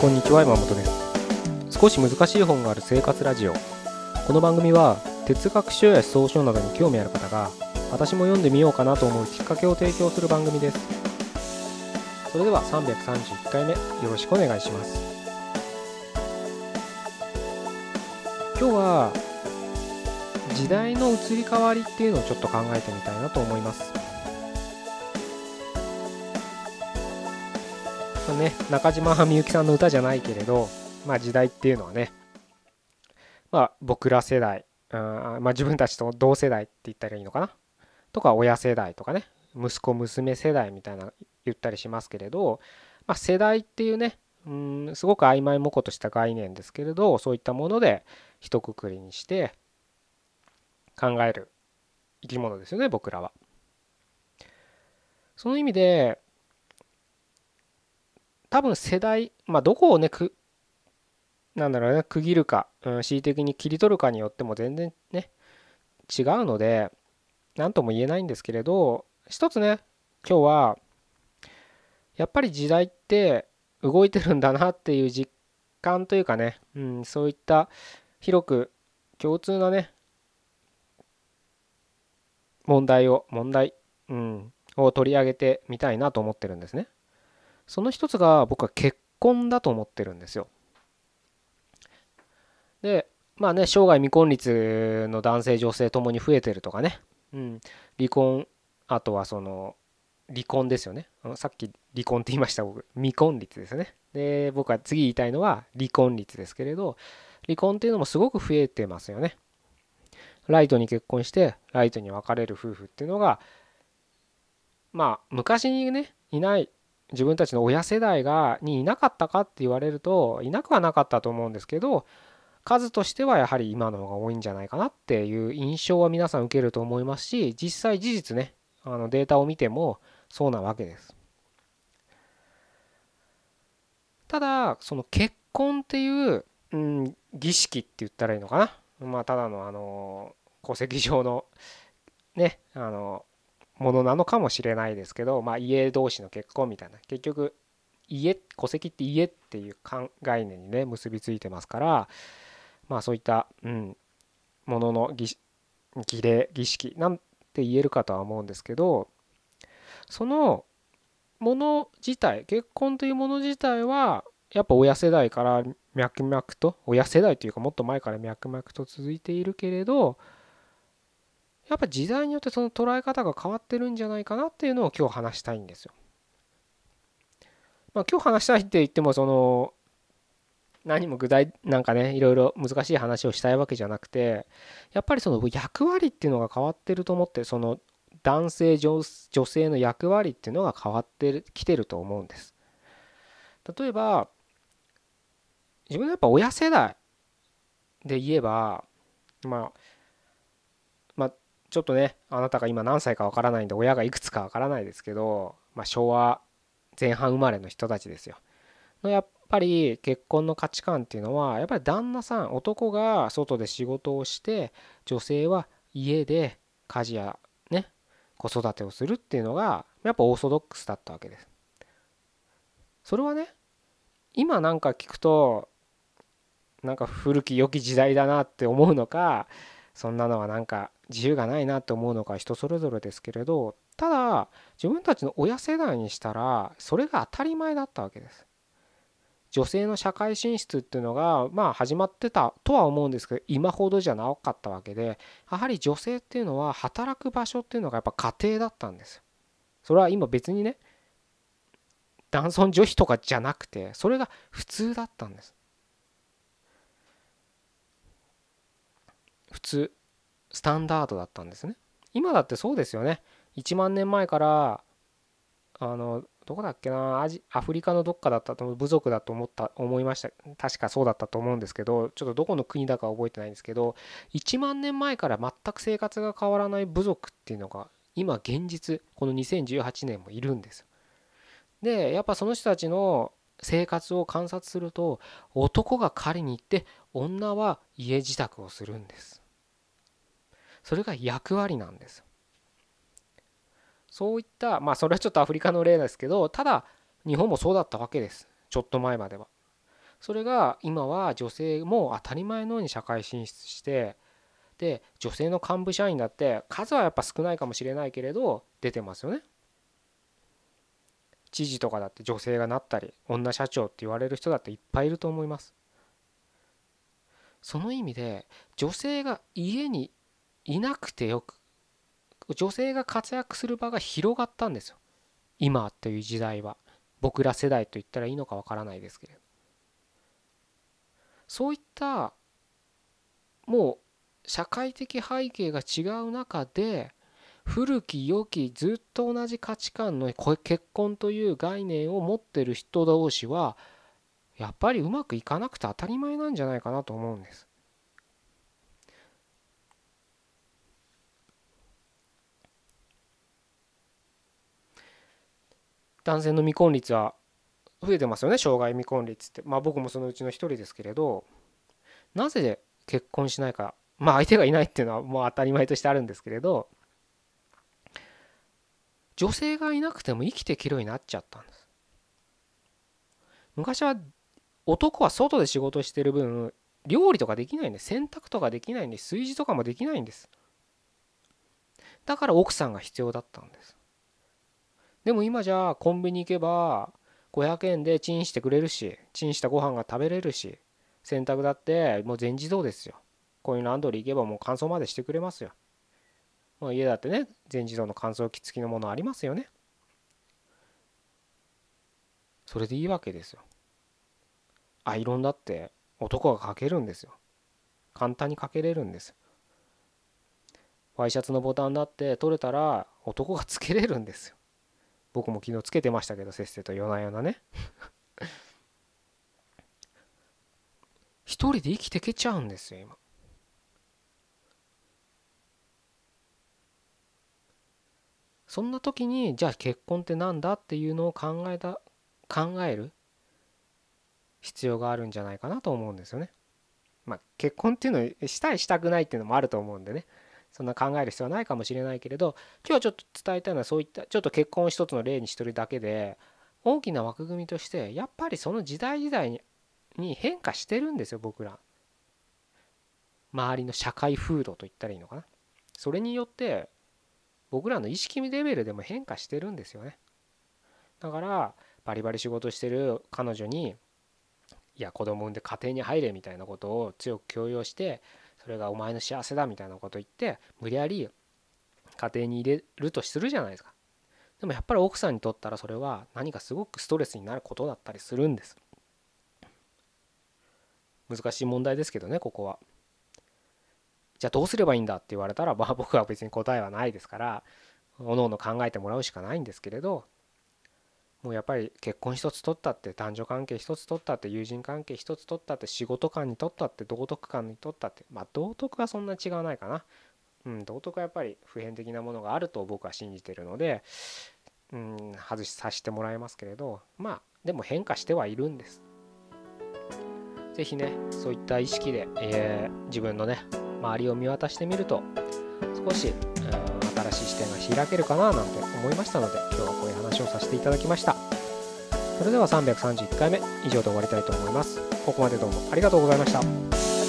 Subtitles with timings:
[0.00, 1.78] こんにちは山本です。
[1.78, 3.52] 少し難しい本がある生活ラジオ。
[4.26, 4.96] この番組は
[5.26, 7.50] 哲学書や思想書などに興味ある方が
[7.92, 10.78] 私も読んでみようかなと思うきっかけを提供する番組です。
[12.32, 13.76] それでは331回目よ
[14.10, 15.02] ろしくお願いします。
[18.58, 19.12] 今日は
[20.54, 23.99] 時代の移り変わりっていうのをちょっと考えてみたいなと思います。
[28.38, 30.68] ね、中島みゆきさんの歌じゃないけれど、
[31.06, 32.12] まあ、時代っていうのはね、
[33.50, 37.50] まあ、僕ら世代、あまあ、自分たちと同世代って言ったらいいのかな？
[38.12, 41.12] とか親世代とかね息子娘世代みたいな
[41.44, 42.60] 言ったりしますけれど、
[43.06, 48.04] まあ、世代っていうねうんすごく曖昧模糊とした概念ですけれどそういったもので
[48.40, 49.52] 一括りにして
[50.98, 51.50] 考える
[52.22, 53.32] 生き物ですよね僕らは。
[55.36, 56.18] その意味で
[58.50, 60.34] 多分世代、まあ、どこをねく
[61.54, 65.30] なんだろうね区切るか、うん、恣意的に切り取るかによっても全然ね
[66.16, 66.90] 違うので
[67.56, 69.78] 何とも言えないんですけれど一つね
[70.28, 70.78] 今日は
[72.16, 73.46] やっぱり時代って
[73.82, 75.30] 動いてるんだなっていう実
[75.80, 77.68] 感というかね、うん、そういった
[78.20, 78.70] 広く
[79.18, 79.92] 共通なね
[82.66, 83.74] 問題を問題、
[84.08, 86.88] うん、を取り上げてみたいなと思ってるんですね。
[87.70, 90.48] その一つが僕は結婚だと思ってるんですよ。
[92.82, 96.98] でまあね生涯未婚率の男性女性ともに増えてるとかね、
[97.32, 97.60] うん、
[97.96, 98.48] 離婚
[98.88, 99.76] あとはその
[100.28, 101.06] 離婚ですよね。
[101.36, 102.84] さっき離婚って言いました僕。
[102.96, 103.94] 未婚率ですね。
[104.14, 106.96] で僕は次言いたいのは離婚率ですけれど
[107.46, 109.36] 離婚っていうのもすごく増えてますよね。
[110.48, 113.38] ライトに結婚してライトに別れる夫婦っていうのが
[114.92, 116.68] まあ昔にねいない
[117.12, 122.06] 自分たちの親世代がにいなかったかって言われるといなくはなかったと思うんですけど
[122.64, 128.54] 数としてはやはり今の方が多いんじゃないかなっていう印象は皆さん受けると思いますし実際事実ね
[128.84, 131.14] あのデータを見てもそうなわけです。
[134.28, 141.46] ただその結婚っていう、うん、儀式って言ったらいいのかなまあただのあの戸籍上の
[142.36, 143.24] ねあの
[143.80, 146.98] ものなのかもしれないですけど、まあ、家同士の結婚みたいな。
[147.08, 147.54] 結局
[148.08, 149.76] 家戸籍って家っていう
[150.22, 152.08] 概念にね結びついてますから
[152.88, 153.96] まあそういった、うん、
[154.66, 155.38] ものの儀
[156.20, 157.18] 礼儀式なん
[157.52, 159.08] て言えるかとは思うんですけど
[160.08, 160.64] その
[161.38, 165.62] もの自体結婚というもの自体はやっぱ親世代から
[165.94, 170.18] 脈々と親世代というかもっと前から脈々と続いているけれど
[171.70, 175.92] やっぱ時代によってその捉え方が変わってるんじゃないかなっていうのを今日話したいんですよ。
[177.94, 179.72] まあ、今日話したいって言ってもその
[180.84, 184.46] 何も具体なんかねいろいろ難しい話をしたいわけじゃなくて
[184.92, 187.78] やっぱりその役割っていうのが変わってると思ってその
[188.22, 192.54] 男性女性の役割っていうのが変わってきてると思うんです。
[193.78, 194.28] 例えば
[195.88, 196.96] 自分のやっぱ親世代
[198.04, 198.84] で言えば
[199.44, 199.80] まあ
[201.70, 206.40] ちょっとねあなたが今何歳かわからないんで親がいくつかわからないですけど、まあ、昭和
[207.00, 208.36] 前半生まれの人たちですよ。
[209.02, 214.72] のやっぱり結婚の価値観っていうのはやっぱり旦那さん男が外で仕事をして
[215.06, 217.38] 女性は家で家事や
[217.70, 217.88] ね
[218.36, 221.48] 子育てをするっていうのがやっぱオーソドックスだったわけです。
[223.04, 223.54] それはね
[224.34, 225.68] 今なんか聞くと
[226.82, 229.46] なんか古き良き時代だなって思うのか
[229.94, 234.48] そんなのはなんか自由がないなって思うのか人それぞれですけれどただ
[234.82, 238.46] 自分たちの親世代にしたらそれが当たり前だったわけです。
[239.50, 245.18] 女性の社会進出っていうのがまあ始まってたとは思うんですけど今ほどじゃなかったわけで
[245.50, 249.22] やはり女性っていうのは働く場所っていうのがやっぱ家庭だったんです。
[249.82, 250.78] それは今別にね
[252.30, 255.52] 男尊女卑とかじゃなくてそれが普通だったんです。
[259.50, 259.92] 普通
[260.52, 261.76] スタンダードだったんですね。
[262.12, 263.22] 今だってそうですよね。
[263.56, 264.80] 1万年前から
[265.78, 270.30] あのどこだっけなアジアフリカのどっかだったと部族だと思った思いました。
[270.58, 273.94] 確かそうだったと思うんですけどちょっとどこの国だか覚えてないんですけど
[274.34, 280.84] 1万年前から全く生活が変わらない部族っていうのが今現実この2018年もいるんです
[281.82, 283.32] でやっぱその人たちの
[283.62, 285.20] 生活を観察すると
[285.54, 289.39] 男が狩りに行って女は家自宅をするんです。
[290.90, 292.24] それが役割なんです
[294.10, 296.84] そういったまあそれはちょっとアフリカの例ですけどただ
[297.24, 299.46] 日本もそうだったわけですちょっと前までは
[300.20, 304.16] それが今は女性も当たり前のように社会進出して
[304.78, 309.42] で女性の幹部社員だって数はやっぱ少ないかもしれないけれど出てますよね。
[311.52, 315.72] 知事とかだって女性がなったり女社長って言われる人だっていっぱいいると思います。
[317.62, 320.10] その意味で女性が家に
[320.64, 321.54] いなくてよく
[322.54, 324.96] 女性が活躍する場が広がったんですよ。
[325.58, 326.76] 今という時代は。
[327.20, 329.40] 僕ら世代と言ったらいいのかわからないですけれど。
[331.46, 332.32] そういった
[333.66, 333.98] も
[334.44, 337.12] う社会的背景が違う中で
[337.64, 343.76] 古き良きずっと同じ価値観の結婚という概念を持ってる人同士は
[344.56, 347.69] やっぱりうまくいかなくて当たり前なんじゃないかなと思うんです。
[356.30, 357.34] 男性の未婚率は
[358.00, 359.62] 増えてますよね障害未婚率って。
[359.64, 361.44] まあ僕もそのうちの一人ですけれど
[362.34, 366.88] なぜ結婚しないかまあ相手がいないっていうのはもう当たり前としてあるんですけれど
[369.34, 371.88] 女性がいなくても生きていけるようになっちゃったんです。
[373.74, 374.14] 昔は
[374.86, 376.74] 男は外で仕事してる分
[377.06, 380.48] 料理とかできないんで洗濯とかできないんで炊事とかもできないんです。
[382.26, 383.96] だから奥さんが必要だったんです。
[385.30, 387.12] でも今じゃコンビニ行けば
[387.52, 390.76] 500円でチンしてくれるしチンしたご飯が食べれるし
[391.22, 393.14] 洗濯だってもう全自動ですよ。
[393.62, 395.70] こういうランドリー行けばもう乾燥までしてくれますよ。
[396.80, 399.68] まあ、家だってね全自動の乾燥機付きのものありますよね。
[402.66, 403.60] それでいいわけですよ。
[405.04, 407.30] アイロンだって男がかけるんですよ。
[408.14, 409.36] 簡単にかけれるんです。
[411.14, 414.56] ワイシャツのボタンだって取れたら男がつけれるんですよ。
[415.32, 417.62] 僕も昨日つけてましたけどせっせと夜な夜なね。
[421.44, 423.16] 一人で生きてけちゃうんですよ今。
[428.66, 432.00] そんな時にじゃあ結婚って何だっていうのを考えた
[432.48, 433.12] 考える
[434.60, 436.52] 必要があるんじゃないかなと思うんですよね。
[437.24, 440.24] まあ結婚っていうのしたいしたくないっていうのもあると思うんでね。
[440.72, 442.54] そんな考える必要はないかもしれないけれど
[442.86, 446.38] 今日はちょっと伝えたいのはそういったちょっと結婚を一つの例にしてるだけで
[446.84, 449.60] 大きな枠組みとしてやっぱりその時代時代
[450.16, 451.78] に変化してるんですよ僕ら。
[453.52, 455.44] 周りの社会風土と言ったらいいのかな。
[455.98, 456.88] それによって
[457.70, 460.18] 僕らの意識レベルでも変化してるんですよね。
[461.20, 461.74] だから
[462.04, 463.96] バリバリ仕事してる彼女に
[464.96, 468.22] いや子供産んで家庭に入れみたいなことを強く強要して
[468.62, 471.28] それがお前の幸せだみたいなこと言って無理やり
[472.16, 473.92] 家庭に入れるとするじゃないですか。
[474.60, 478.76] でもやっぱり奥さんにとったらそれは何かすごくストレスになることだったりするんです。
[481.30, 482.78] 難しい問題ですけどねここは。
[484.38, 487.62] じゃあどうすればいいんだって言われたらまあ僕は別に答えはないですから
[488.18, 490.24] おのおの考えてもらうしかないんですけれど
[491.42, 500.04] もうやっぱり結婚一つ取ったって男女関係一つ取ったって友人関係一つ取ったって仕事観に取ったって道徳観に取ったってまあ道徳はそんな違わないかな。
[500.66, 504.02] うん、道徳はやっぱり普遍的なものがあると僕は信じてるので、
[504.92, 509.00] うん、外しさせてもらいますけれどまあでも変化してはいるんです。
[510.74, 513.64] 是非ねそういった意識で、えー、自分のね
[514.02, 515.22] 周りを見渡してみると
[516.06, 516.32] 少し、
[516.62, 516.99] 新
[517.40, 521.36] しい視点が開けるかななんて思いましたので今日はこういう話をさせていただきました。
[522.38, 525.00] それでは331回目以上で終わりたいと思います。
[525.26, 527.19] ここまでどうもありがとうございました。